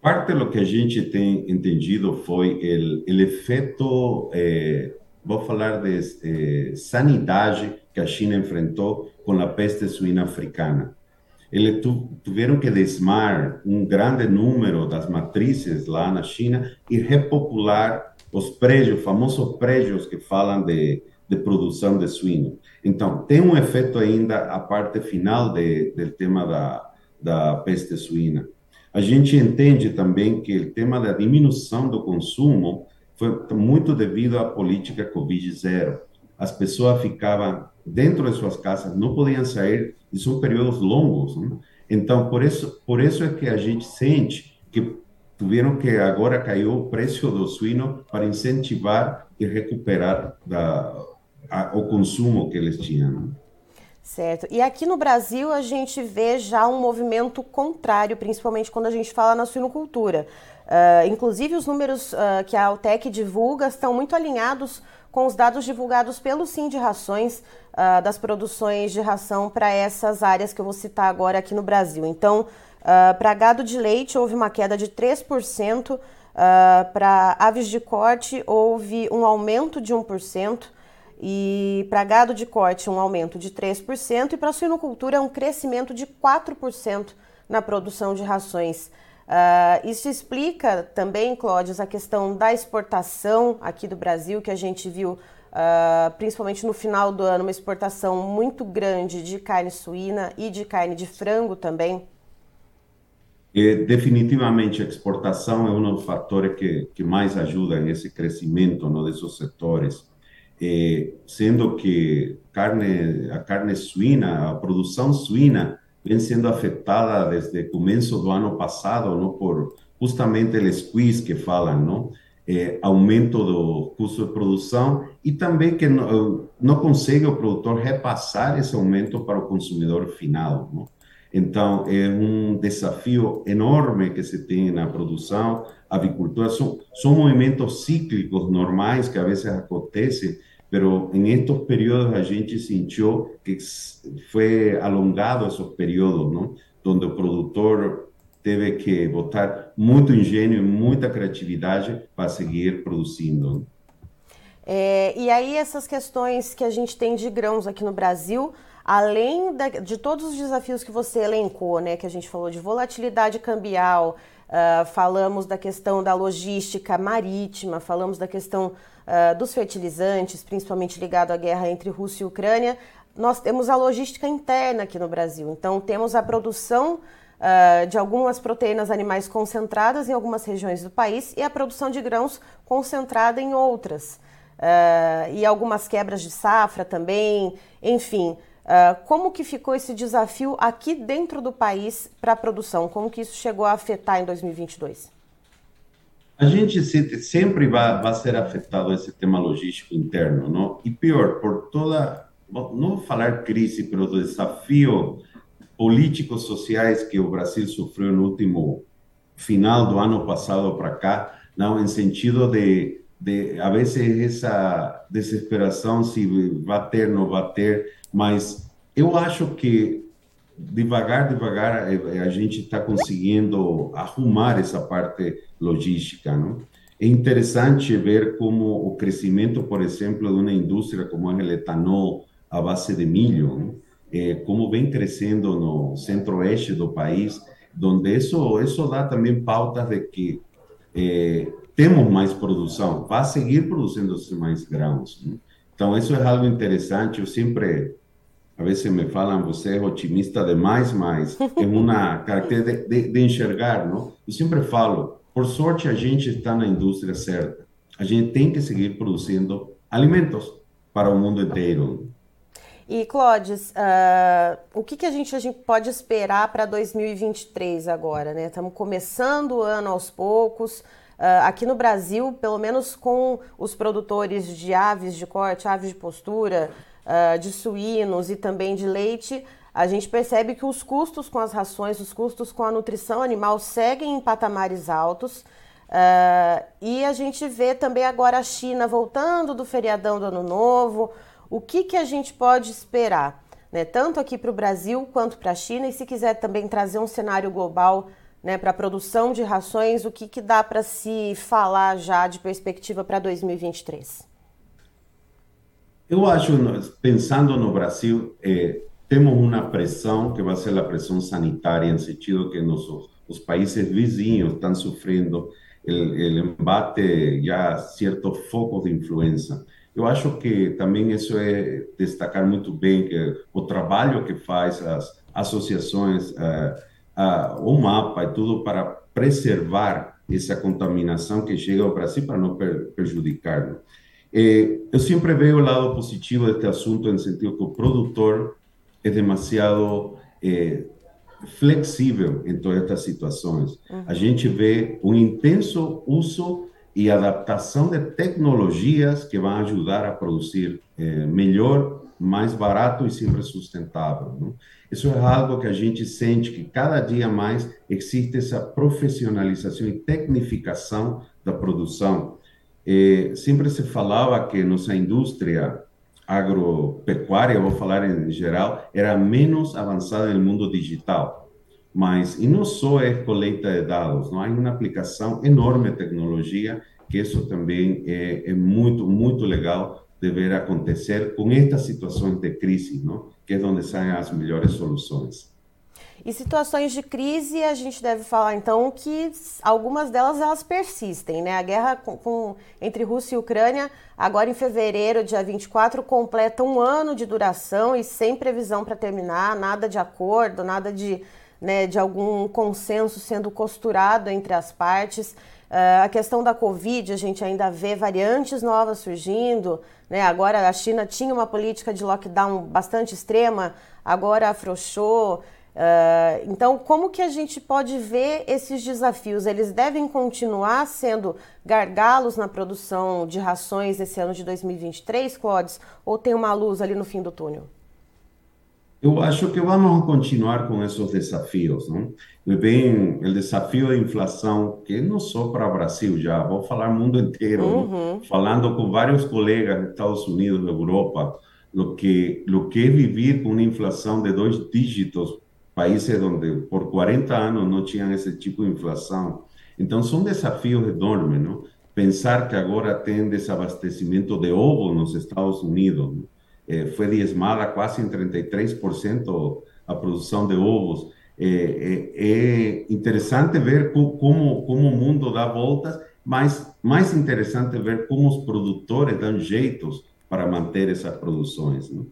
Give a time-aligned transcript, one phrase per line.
[0.00, 2.60] Parte do que a gente tem entendido foi
[3.08, 4.92] o efeito, eh,
[5.24, 10.96] vou falar de eh, sanidade que a China enfrentou com a peste suína africana.
[11.50, 11.84] Eles
[12.24, 19.04] tiveram que desmar um grande número das matrizes lá na China e repopular os prédios,
[19.04, 22.58] famosos prédios que falam de, de produção de suíno.
[22.82, 28.48] Então, tem um efeito ainda a parte final de, do tema da, da peste suína.
[28.92, 32.86] A gente entende também que o tema da diminuição do consumo
[33.16, 35.98] foi muito devido à política Covid-0.
[36.42, 41.36] As pessoas ficavam dentro de suas casas, não podiam sair, e são períodos longos.
[41.36, 41.56] Né?
[41.88, 44.96] Então, por isso, por isso é que a gente sente que
[45.38, 50.92] tiveram que agora caiu o preço do suíno para incentivar e recuperar da,
[51.48, 53.30] a, o consumo que eles tinham.
[54.02, 54.46] Certo.
[54.50, 59.12] E aqui no Brasil a gente vê já um movimento contrário, principalmente quando a gente
[59.12, 60.26] fala na suinocultura.
[60.66, 65.64] Uh, inclusive, os números uh, que a Altec divulga estão muito alinhados com os dados
[65.64, 67.42] divulgados pelo Sim de Rações
[67.74, 71.62] uh, das produções de ração para essas áreas que eu vou citar agora aqui no
[71.62, 72.04] Brasil.
[72.04, 72.46] Então,
[73.18, 76.00] para gado de leite, houve uma queda de 3%,
[76.92, 80.64] para aves de corte, houve um aumento de 1%.
[81.24, 86.04] E para gado de corte, um aumento de 3%, e para suinocultura, um crescimento de
[86.04, 87.10] 4%
[87.48, 88.90] na produção de rações.
[89.28, 94.90] Uh, isso explica também, Clódios, a questão da exportação aqui do Brasil, que a gente
[94.90, 100.50] viu, uh, principalmente no final do ano, uma exportação muito grande de carne suína e
[100.50, 102.04] de carne de frango também.
[103.54, 109.04] É, definitivamente, a exportação é um dos fatores que, que mais ajuda nesse crescimento no,
[109.04, 110.10] desses setores.
[110.60, 117.70] É, sendo que carne, a carne suína, a produção suína, vem sendo afetada desde o
[117.70, 122.10] começo do ano passado, não por justamente o squeeze que falam, não?
[122.44, 128.58] É, aumento do custo de produção e também que não, não consegue o produtor repassar
[128.58, 130.68] esse aumento para o consumidor final.
[130.72, 130.88] Não?
[131.32, 136.50] Então, é um desafio enorme que se tem na produção, avicultura.
[136.50, 140.38] São, são movimentos cíclicos normais que às vezes acontecem,
[140.70, 143.58] pero en estos periodos a gente sentiu que
[144.30, 146.54] foi alongado esses períodos, não?
[146.84, 148.10] Onde o produtor
[148.42, 153.66] teve que botar muito engenho e muita criatividade para seguir produzindo.
[154.64, 158.52] É, e aí essas questões que a gente tem de grãos aqui no Brasil,
[158.84, 162.58] além da, de todos os desafios que você elencou, né, que a gente falou de
[162.58, 164.16] volatilidade cambial,
[164.48, 168.72] uh, falamos da questão da logística marítima, falamos da questão
[169.06, 172.76] uh, dos fertilizantes, principalmente ligado à guerra entre Rússia e Ucrânia,
[173.16, 175.50] nós temos a logística interna aqui no Brasil.
[175.50, 177.00] Então, temos a produção
[177.42, 182.00] uh, de algumas proteínas animais concentradas em algumas regiões do país e a produção de
[182.00, 184.18] grãos concentrada em outras.
[184.58, 188.36] Uh, e algumas quebras de safra também, enfim.
[188.64, 192.88] Uh, como que ficou esse desafio aqui dentro do país para a produção?
[192.88, 195.10] Como que isso chegou a afetar em 2022?
[196.38, 200.80] A gente sempre vai, vai ser afetado esse tema logístico interno, não?
[200.84, 205.22] E pior, por toda, não falar crise, mas o desafio
[205.76, 208.84] políticos sociais que o Brasil sofreu no último
[209.36, 216.04] final do ano passado para cá, não, em sentido de, de a vezes essa desesperação
[216.04, 216.26] se
[216.64, 220.04] vai ter, não vai ter, mas eu acho que
[220.58, 226.62] devagar, devagar, eh, a gente está conseguindo arrumar essa parte logística, não?
[227.00, 232.62] É interessante ver como o crescimento, por exemplo, de uma indústria como a etanol à
[232.62, 237.40] base de milho, é, como vem crescendo no centro-oeste do país,
[237.82, 240.40] onde isso, isso dá também pautas de que
[240.94, 245.20] é, temos mais produção, vai seguir produzindo mais grãos.
[245.24, 245.38] Né?
[245.74, 247.18] Então, isso é algo interessante.
[247.18, 247.96] Eu sempre
[248.62, 253.20] a vezes me falam, você é otimista demais, mas é uma característica de, de, de,
[253.20, 254.12] enxergar, não?
[254.26, 257.66] Eu sempre falo, por sorte a gente está na indústria certa.
[257.98, 260.54] A gente tem que seguir produzindo alimentos
[260.94, 262.08] para o mundo inteiro.
[262.88, 268.32] E, Clodes, uh, o que, que a, gente, a gente pode esperar para 2023 agora?
[268.32, 268.46] Né?
[268.46, 270.80] Estamos começando o ano aos poucos.
[271.18, 275.94] Uh, aqui no Brasil, pelo menos com os produtores de aves de corte, aves de
[275.94, 276.70] postura,
[277.06, 279.44] uh, de suínos e também de leite,
[279.74, 283.58] a gente percebe que os custos com as rações, os custos com a nutrição animal
[283.58, 285.44] seguem em patamares altos.
[285.88, 291.10] Uh, e a gente vê também agora a China voltando do feriadão do Ano Novo.
[291.48, 295.52] O que, que a gente pode esperar, né, tanto aqui para o Brasil quanto para
[295.52, 295.86] a China?
[295.86, 298.08] E se quiser também trazer um cenário global
[298.42, 302.38] né, para a produção de rações, o que, que dá para se falar já de
[302.38, 304.31] perspectiva para 2023?
[306.12, 306.52] Eu acho,
[307.00, 312.50] pensando no Brasil, eh, temos uma pressão que vai ser a pressão sanitária, no sentido
[312.50, 315.48] que nossos, os países vizinhos estão sofrendo
[315.82, 319.64] el embate ya ciertos focos de influenza.
[319.96, 325.24] Eu acho que também isso é destacar muito bem que o trabalho que faz as
[325.32, 332.36] associações, uh, o mapa e tudo para preservar essa contaminação que chega ao Brasil para
[332.36, 333.80] não per prejudicar.
[334.32, 338.56] Eh, eu sempre vejo o lado positivo deste assunto no sentido que o produtor
[339.04, 340.84] é demasiado eh,
[341.58, 343.78] flexível em todas estas situações.
[343.90, 344.04] Uhum.
[344.06, 350.80] A gente vê um intenso uso e adaptação de tecnologias que vão ajudar a produzir
[350.98, 354.36] eh, melhor, mais barato e sempre sustentável.
[354.38, 354.54] Não?
[354.90, 359.92] Isso é algo que a gente sente que cada dia mais existe essa profissionalização e
[359.92, 362.38] tecnificação da produção.
[363.36, 365.82] Sempre se falava que nossa indústria
[366.26, 371.50] agropecuária, vou falar em geral, era menos avançada no mundo digital.
[371.94, 376.82] Mas, e não só é coleta de dados, não há uma aplicação enorme de tecnologia,
[377.08, 382.50] que isso também é, é muito, muito legal de ver acontecer com estas situações de
[382.52, 383.28] crise, não?
[383.46, 385.51] que é onde saem as melhores soluções.
[386.24, 391.58] E situações de crise, a gente deve falar então que algumas delas elas persistem, né?
[391.58, 396.80] A guerra com, com, entre Rússia e Ucrânia, agora em fevereiro, dia 24, completa um
[396.80, 401.24] ano de duração e sem previsão para terminar, nada de acordo, nada de,
[401.60, 405.32] né, de algum consenso sendo costurado entre as partes.
[405.72, 409.80] Uh, a questão da Covid, a gente ainda vê variantes novas surgindo.
[410.08, 410.20] Né?
[410.20, 413.74] Agora a China tinha uma política de lockdown bastante extrema,
[414.04, 415.42] agora afrouxou.
[415.74, 419.46] Uh, então, como que a gente pode ver esses desafios?
[419.46, 425.80] Eles devem continuar sendo gargalos na produção de rações esse ano de 2023, Clodes?
[426.04, 427.64] Ou tem uma luz ali no fim do túnel?
[429.00, 432.12] Eu acho que vamos continuar com esses desafios, não?
[432.46, 437.18] Vem o desafio da inflação, que não só para o Brasil já, vou falar mundo
[437.18, 438.20] inteiro, uhum.
[438.28, 441.36] falando com vários colegas dos Estados Unidos, da Europa,
[441.74, 445.40] o que, o que é viver com uma inflação de dois dígitos
[445.74, 449.44] países onde por 40 anos não tinham esse tipo de inflação.
[449.78, 451.64] Então, são desafios enormes, não?
[451.94, 456.24] Pensar que agora tem desabastecimento de ovo nos Estados Unidos,
[456.66, 461.12] eh, foi diezmada quase em 33% a produção de ovos.
[461.38, 468.06] É, é, é, interessante ver como, como o mundo dá voltas, mas mais interessante ver
[468.06, 471.90] como os produtores dão jeitos para manter essas produções.
[471.90, 472.06] Não?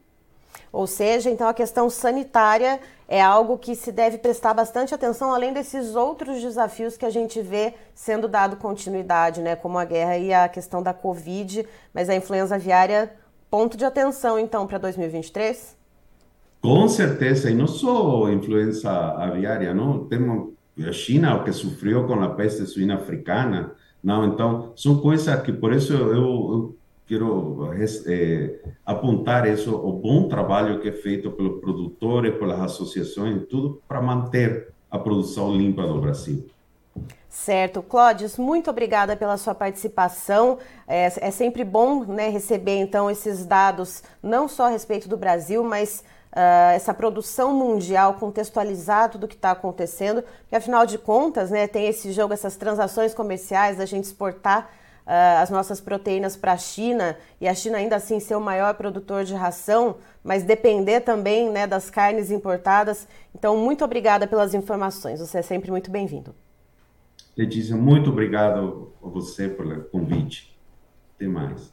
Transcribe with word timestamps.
Ou 0.73 0.87
seja, 0.87 1.31
então 1.31 1.49
a 1.49 1.55
questão 1.55 1.91
sanitária 1.91 2.81
é 3.11 3.21
algo 3.21 3.59
que 3.59 3.75
se 3.75 3.91
deve 3.91 4.19
prestar 4.19 4.55
bastante 4.55 4.95
atenção, 4.95 5.35
além 5.35 5.53
desses 5.53 5.97
outros 5.97 6.41
desafios 6.41 6.97
que 6.97 7.05
a 7.05 7.11
gente 7.11 7.43
vê 7.43 7.75
sendo 7.93 8.29
dado 8.29 8.55
continuidade, 8.55 9.41
né, 9.41 9.57
como 9.57 9.77
a 9.79 9.85
guerra 9.85 10.17
e 10.17 10.33
a 10.33 10.49
questão 10.49 10.81
da 10.81 10.95
Covid, 10.95 11.67
mas 11.93 12.09
a 12.09 12.15
influenza 12.15 12.55
aviária, 12.55 13.13
ponto 13.51 13.77
de 13.77 13.85
atenção 13.85 14.39
então 14.39 14.65
para 14.65 14.79
2023? 14.79 15.77
Com 16.63 16.87
certeza, 16.87 17.51
e 17.51 17.55
não 17.55 17.67
só 17.67 18.31
influenza 18.31 18.89
aviária, 18.93 19.75
não? 19.75 20.05
Temos 20.05 20.53
a 20.79 20.93
China, 20.93 21.35
o 21.35 21.43
que 21.43 21.53
sofreu 21.53 22.07
com 22.07 22.15
a 22.23 22.29
peste 22.31 22.65
suína 22.65 22.95
africana, 22.95 23.73
não, 24.01 24.25
então 24.25 24.73
são 24.77 25.01
coisas 25.01 25.43
que 25.43 25.53
por 25.53 25.73
isso 25.73 25.93
eu, 25.93 26.13
eu 26.15 26.77
quero 27.11 27.75
é, 28.07 28.61
apontar 28.87 29.45
isso, 29.49 29.75
o 29.75 29.93
bom 29.93 30.29
trabalho 30.29 30.81
que 30.81 30.89
é 30.89 30.93
feito 30.93 31.33
pelos 31.33 31.61
produtores, 31.61 32.39
pelas 32.39 32.61
associações, 32.61 33.49
tudo 33.51 33.83
para 33.89 34.01
manter 34.01 34.69
a 34.89 34.97
produção 34.97 35.53
limpa 35.53 35.83
no 35.83 36.01
Brasil. 36.01 36.47
Certo. 37.29 37.83
Clóvis, 37.83 38.39
muito 38.39 38.71
obrigada 38.71 39.17
pela 39.17 39.37
sua 39.37 39.57
participação. 39.57 40.59
É, 40.87 41.07
é, 41.07 41.31
sempre 41.33 41.65
bom 41.65 42.05
né, 42.05 42.29
receber, 42.29 42.77
então, 42.77 43.11
esses 43.11 43.45
dados, 43.45 44.05
não 44.23 44.47
só 44.47 44.67
a 44.67 44.69
respeito 44.69 45.09
do 45.09 45.17
Brasil, 45.17 45.65
mas 45.65 46.05
uh, 46.33 46.75
essa 46.75 46.95
produção 46.95 47.53
mundial, 47.53 48.15
contextualizar 48.15 49.11
tudo 49.11 49.25
o 49.25 49.29
que 49.29 49.35
está 49.35 49.51
acontecendo, 49.51 50.23
porque, 50.43 50.55
afinal 50.55 50.87
de 50.87 50.97
contas, 50.97 51.51
né, 51.51 51.67
tem 51.67 51.89
esse 51.89 52.13
jogo, 52.13 52.33
essas 52.33 52.57
transações 52.57 53.15
comerciais, 53.15 53.79
da 53.79 53.87
gente 53.87 54.05
exportar 54.05 54.71
uh, 55.11 55.43
as 55.43 55.51
nossas 55.51 55.81
proteínas 55.81 56.37
para 56.37 56.53
a 56.53 56.57
China 56.57 57.17
e 57.41 57.49
a 57.49 57.55
China 57.55 57.79
ainda 57.79 57.97
assim 57.97 58.21
ser 58.21 58.37
o 58.37 58.41
maior 58.41 58.75
produtor 58.75 59.25
de 59.25 59.35
ração, 59.35 59.97
mas 60.23 60.45
depender 60.45 61.01
também 61.01 61.51
né, 61.51 61.67
das 61.67 61.91
carnes 61.91 62.31
importadas. 62.31 63.09
Então, 63.35 63.57
muito 63.57 63.85
obrigada 63.85 64.29
pelas 64.29 64.55
informações. 64.55 65.19
Você 65.19 65.39
é 65.39 65.43
sempre 65.43 65.71
muito 65.71 65.91
bem-vindo. 65.91 66.33
Letícia, 67.37 67.77
muito 67.77 68.11
obrigado 68.11 68.93
a 69.03 69.09
você 69.09 69.49
pelo 69.49 69.83
convite. 69.85 70.57
Até 71.17 71.27
mais. 71.27 71.73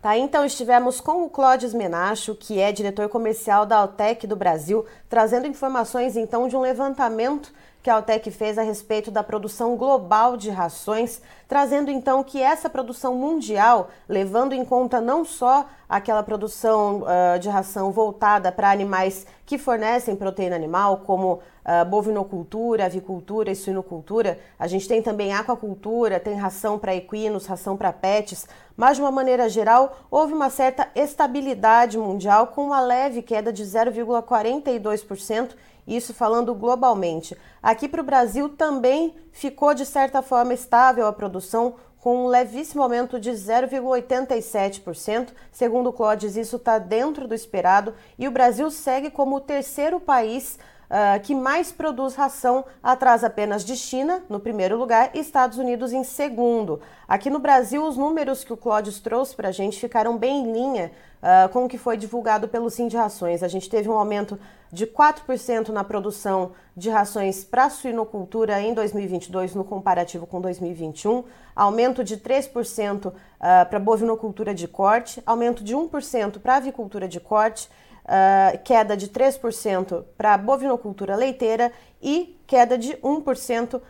Tá, 0.00 0.16
então 0.16 0.44
estivemos 0.44 1.00
com 1.00 1.24
o 1.24 1.28
Clóvis 1.28 1.74
Menacho, 1.74 2.32
que 2.32 2.60
é 2.60 2.70
diretor 2.70 3.08
comercial 3.08 3.66
da 3.66 3.78
Altec 3.78 4.28
do 4.28 4.36
Brasil, 4.36 4.86
trazendo 5.08 5.48
informações 5.48 6.16
então 6.16 6.46
de 6.46 6.56
um 6.56 6.60
levantamento 6.60 7.52
que 7.82 7.90
a 7.90 7.94
Altec 7.94 8.30
fez 8.30 8.58
a 8.58 8.62
respeito 8.62 9.10
da 9.10 9.24
produção 9.24 9.76
global 9.76 10.36
de 10.36 10.50
rações, 10.50 11.20
trazendo 11.48 11.90
então 11.90 12.22
que 12.22 12.40
essa 12.40 12.68
produção 12.68 13.14
mundial, 13.14 13.88
levando 14.08 14.52
em 14.52 14.64
conta 14.64 15.00
não 15.00 15.24
só 15.24 15.66
aquela 15.88 16.22
produção 16.22 17.02
uh, 17.02 17.38
de 17.38 17.48
ração 17.48 17.90
voltada 17.90 18.52
para 18.52 18.70
animais 18.70 19.26
que 19.46 19.56
fornecem 19.56 20.14
proteína 20.14 20.54
animal, 20.54 20.98
como 21.06 21.34
uh, 21.34 21.84
bovinocultura, 21.88 22.84
avicultura 22.84 23.50
e 23.50 23.56
suinocultura, 23.56 24.38
a 24.58 24.66
gente 24.66 24.86
tem 24.86 25.00
também 25.00 25.32
aquacultura, 25.32 26.20
tem 26.20 26.34
ração 26.34 26.78
para 26.78 26.94
equinos, 26.94 27.46
ração 27.46 27.76
para 27.76 27.92
pets, 27.92 28.46
mas 28.78 28.96
de 28.96 29.02
uma 29.02 29.10
maneira 29.10 29.48
geral 29.48 29.98
houve 30.08 30.32
uma 30.32 30.48
certa 30.48 30.88
estabilidade 30.94 31.98
mundial 31.98 32.46
com 32.46 32.64
uma 32.64 32.80
leve 32.80 33.20
queda 33.20 33.52
de 33.52 33.64
0,42% 33.64 35.50
isso 35.88 36.12
falando 36.12 36.54
globalmente. 36.54 37.34
Aqui 37.62 37.88
para 37.88 38.02
o 38.02 38.04
Brasil 38.04 38.50
também 38.50 39.14
ficou 39.32 39.72
de 39.72 39.86
certa 39.86 40.20
forma 40.20 40.52
estável 40.52 41.06
a 41.06 41.12
produção, 41.12 41.76
com 41.98 42.24
um 42.24 42.28
levíssimo 42.28 42.82
aumento 42.82 43.18
de 43.18 43.30
0,87%. 43.30 45.30
Segundo 45.50 45.88
o 45.88 45.92
Clodes, 45.92 46.36
isso 46.36 46.56
está 46.56 46.78
dentro 46.78 47.26
do 47.26 47.34
esperado 47.34 47.94
e 48.18 48.28
o 48.28 48.30
Brasil 48.30 48.70
segue 48.70 49.10
como 49.10 49.36
o 49.36 49.40
terceiro 49.40 49.98
país 49.98 50.58
uh, 50.90 51.20
que 51.22 51.34
mais 51.34 51.70
produz 51.70 52.14
ração, 52.14 52.64
atrás 52.82 53.22
apenas 53.22 53.64
de 53.64 53.76
China, 53.76 54.22
no 54.28 54.40
primeiro 54.40 54.76
lugar, 54.76 55.10
e 55.14 55.20
Estados 55.20 55.58
Unidos 55.58 55.92
em 55.92 56.04
segundo. 56.04 56.80
Aqui 57.06 57.30
no 57.30 57.38
Brasil, 57.38 57.86
os 57.86 57.96
números 57.96 58.44
que 58.44 58.52
o 58.52 58.56
Clóvis 58.56 59.00
trouxe 59.00 59.34
para 59.34 59.48
a 59.48 59.52
gente 59.52 59.80
ficaram 59.80 60.16
bem 60.16 60.42
em 60.42 60.52
linha 60.52 60.92
uh, 61.22 61.48
com 61.50 61.64
o 61.64 61.68
que 61.68 61.78
foi 61.78 61.96
divulgado 61.96 62.48
pelo 62.48 62.70
Sim 62.70 62.88
de 62.88 62.96
Rações. 62.96 63.42
A 63.42 63.48
gente 63.48 63.68
teve 63.68 63.88
um 63.88 63.98
aumento 63.98 64.38
de 64.70 64.86
4% 64.86 65.70
na 65.70 65.82
produção 65.82 66.52
de 66.76 66.90
rações 66.90 67.42
para 67.42 67.70
suinocultura 67.70 68.60
em 68.60 68.74
2022 68.74 69.54
no 69.54 69.64
comparativo 69.64 70.26
com 70.26 70.40
2021, 70.40 71.24
aumento 71.56 72.04
de 72.04 72.18
3% 72.18 73.06
uh, 73.06 73.12
para 73.40 73.78
bovinocultura 73.78 74.54
de 74.54 74.68
corte, 74.68 75.22
aumento 75.24 75.64
de 75.64 75.74
1% 75.74 76.38
para 76.38 76.56
avicultura 76.56 77.08
de 77.08 77.18
corte, 77.18 77.68
uh, 78.08 78.58
queda 78.64 78.96
de 78.96 79.08
3% 79.08 80.04
para 80.16 80.34
a 80.34 80.38
bovinocultura 80.38 81.14
leiteira 81.14 81.70
e 82.02 82.40
queda 82.46 82.78
de 82.78 82.94
1% 82.96 83.74
uh, 83.74 83.82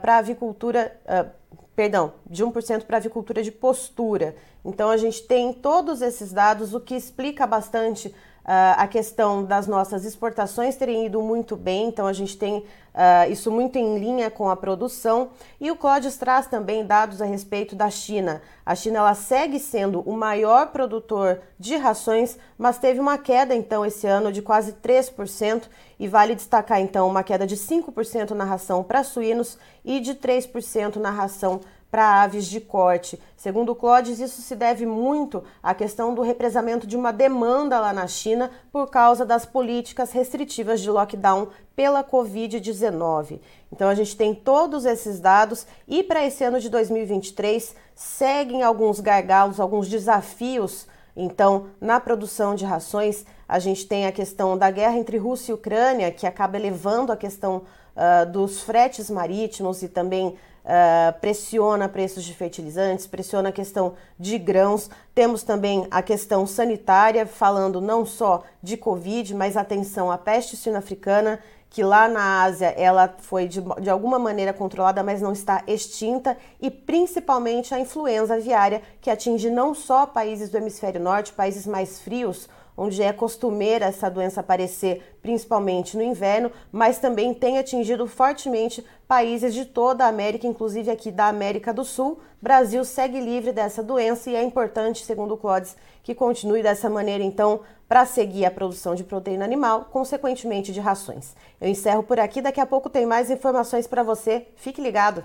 para 0.00 0.14
a 0.14 0.18
avicultura, 0.18 1.00
uh, 1.06 1.30
perdão, 1.74 2.14
de 2.28 2.44
1% 2.44 2.84
para 2.84 2.96
a 2.96 2.98
avicultura 2.98 3.42
de 3.42 3.52
postura. 3.52 4.34
Então 4.64 4.90
a 4.90 4.96
gente 4.96 5.22
tem 5.22 5.52
todos 5.52 6.02
esses 6.02 6.32
dados, 6.32 6.74
o 6.74 6.80
que 6.80 6.94
explica 6.94 7.46
bastante 7.46 8.14
Uh, 8.44 8.74
a 8.76 8.88
questão 8.88 9.44
das 9.44 9.68
nossas 9.68 10.04
exportações 10.04 10.74
terem 10.74 11.06
ido 11.06 11.22
muito 11.22 11.56
bem, 11.56 11.86
então 11.86 12.08
a 12.08 12.12
gente 12.12 12.36
tem 12.36 12.58
uh, 12.58 13.30
isso 13.30 13.52
muito 13.52 13.78
em 13.78 13.98
linha 13.98 14.30
com 14.32 14.50
a 14.50 14.56
produção. 14.56 15.30
E 15.60 15.70
o 15.70 15.76
Clodes 15.76 16.16
traz 16.16 16.48
também 16.48 16.84
dados 16.84 17.22
a 17.22 17.24
respeito 17.24 17.76
da 17.76 17.88
China. 17.88 18.42
A 18.66 18.74
China 18.74 18.98
ela 18.98 19.14
segue 19.14 19.60
sendo 19.60 20.00
o 20.00 20.16
maior 20.16 20.72
produtor 20.72 21.40
de 21.56 21.76
rações, 21.76 22.36
mas 22.58 22.78
teve 22.78 22.98
uma 22.98 23.16
queda 23.16 23.54
então 23.54 23.86
esse 23.86 24.08
ano 24.08 24.32
de 24.32 24.42
quase 24.42 24.72
3%, 24.72 25.68
e 26.00 26.08
vale 26.08 26.34
destacar 26.34 26.80
então 26.80 27.06
uma 27.06 27.22
queda 27.22 27.46
de 27.46 27.56
5% 27.56 28.32
na 28.32 28.42
ração 28.42 28.82
para 28.82 29.04
suínos 29.04 29.56
e 29.84 30.00
de 30.00 30.16
3% 30.16 30.96
na 30.96 31.10
ração 31.10 31.58
para 31.58 31.70
aves 32.00 32.46
de 32.46 32.60
corte. 32.60 33.20
Segundo 33.36 33.74
Clodes, 33.74 34.18
isso 34.18 34.40
se 34.40 34.56
deve 34.56 34.86
muito 34.86 35.44
à 35.62 35.74
questão 35.74 36.14
do 36.14 36.22
represamento 36.22 36.86
de 36.86 36.96
uma 36.96 37.12
demanda 37.12 37.78
lá 37.78 37.92
na 37.92 38.06
China 38.06 38.50
por 38.72 38.88
causa 38.88 39.26
das 39.26 39.44
políticas 39.44 40.12
restritivas 40.12 40.80
de 40.80 40.90
lockdown 40.90 41.48
pela 41.76 42.02
Covid-19. 42.02 43.40
Então 43.70 43.88
a 43.88 43.94
gente 43.94 44.16
tem 44.16 44.34
todos 44.34 44.84
esses 44.84 45.20
dados 45.20 45.66
e 45.86 46.02
para 46.02 46.24
esse 46.24 46.42
ano 46.42 46.60
de 46.60 46.70
2023 46.70 47.74
seguem 47.94 48.62
alguns 48.62 49.00
gargalos, 49.00 49.60
alguns 49.60 49.88
desafios. 49.88 50.86
Então, 51.14 51.66
na 51.78 52.00
produção 52.00 52.54
de 52.54 52.64
rações, 52.64 53.24
a 53.46 53.58
gente 53.58 53.86
tem 53.86 54.06
a 54.06 54.12
questão 54.12 54.56
da 54.56 54.70
guerra 54.70 54.96
entre 54.96 55.18
Rússia 55.18 55.52
e 55.52 55.54
Ucrânia, 55.54 56.10
que 56.10 56.26
acaba 56.26 56.56
elevando 56.56 57.12
a 57.12 57.16
questão 57.16 57.64
uh, 57.94 58.30
dos 58.30 58.62
fretes 58.62 59.10
marítimos 59.10 59.82
e 59.82 59.88
também 59.88 60.36
uh, 60.64 61.18
pressiona 61.20 61.88
preços 61.88 62.24
de 62.24 62.34
fertilizantes, 62.34 63.06
pressiona 63.06 63.50
a 63.50 63.52
questão 63.52 63.94
de 64.18 64.38
grãos. 64.38 64.90
Temos 65.14 65.42
também 65.42 65.86
a 65.90 66.02
questão 66.02 66.46
sanitária, 66.46 67.26
falando 67.26 67.80
não 67.80 68.04
só 68.04 68.42
de 68.62 68.76
Covid, 68.76 69.34
mas 69.34 69.56
atenção 69.56 70.10
à 70.10 70.18
peste 70.18 70.56
suína 70.56 70.78
africana, 70.78 71.38
que 71.68 71.82
lá 71.82 72.06
na 72.06 72.42
Ásia 72.42 72.74
ela 72.76 73.14
foi 73.18 73.48
de, 73.48 73.62
de 73.80 73.88
alguma 73.88 74.18
maneira 74.18 74.52
controlada, 74.52 75.02
mas 75.02 75.22
não 75.22 75.32
está 75.32 75.62
extinta, 75.66 76.36
e 76.60 76.70
principalmente 76.70 77.74
a 77.74 77.80
influenza 77.80 78.34
aviária, 78.34 78.82
que 79.00 79.10
atinge 79.10 79.48
não 79.48 79.74
só 79.74 80.04
países 80.04 80.50
do 80.50 80.58
hemisfério 80.58 81.00
norte, 81.00 81.32
países 81.32 81.66
mais 81.66 81.98
frios, 81.98 82.46
onde 82.76 83.02
é 83.02 83.12
costumeira 83.12 83.86
essa 83.86 84.10
doença 84.10 84.40
aparecer 84.40 85.16
principalmente 85.22 85.96
no 85.96 86.02
inverno, 86.02 86.50
mas 86.70 86.98
também 86.98 87.32
tem 87.34 87.58
atingido 87.58 88.06
fortemente 88.06 88.84
países 89.06 89.54
de 89.54 89.64
toda 89.64 90.04
a 90.04 90.08
América, 90.08 90.46
inclusive 90.46 90.90
aqui 90.90 91.10
da 91.10 91.26
América 91.26 91.72
do 91.72 91.84
Sul. 91.84 92.20
Brasil 92.40 92.84
segue 92.84 93.20
livre 93.20 93.52
dessa 93.52 93.82
doença 93.82 94.30
e 94.30 94.36
é 94.36 94.42
importante, 94.42 95.04
segundo 95.04 95.34
o 95.34 95.36
Clodes, 95.36 95.76
que 96.02 96.14
continue 96.14 96.62
dessa 96.62 96.90
maneira, 96.90 97.22
então, 97.22 97.60
para 97.88 98.06
seguir 98.06 98.44
a 98.44 98.50
produção 98.50 98.94
de 98.94 99.04
proteína 99.04 99.44
animal, 99.44 99.88
consequentemente 99.92 100.72
de 100.72 100.80
rações. 100.80 101.36
Eu 101.60 101.68
encerro 101.68 102.02
por 102.02 102.18
aqui, 102.18 102.40
daqui 102.40 102.60
a 102.60 102.66
pouco 102.66 102.88
tem 102.88 103.04
mais 103.04 103.30
informações 103.30 103.86
para 103.86 104.02
você. 104.02 104.46
Fique 104.56 104.80
ligado! 104.80 105.24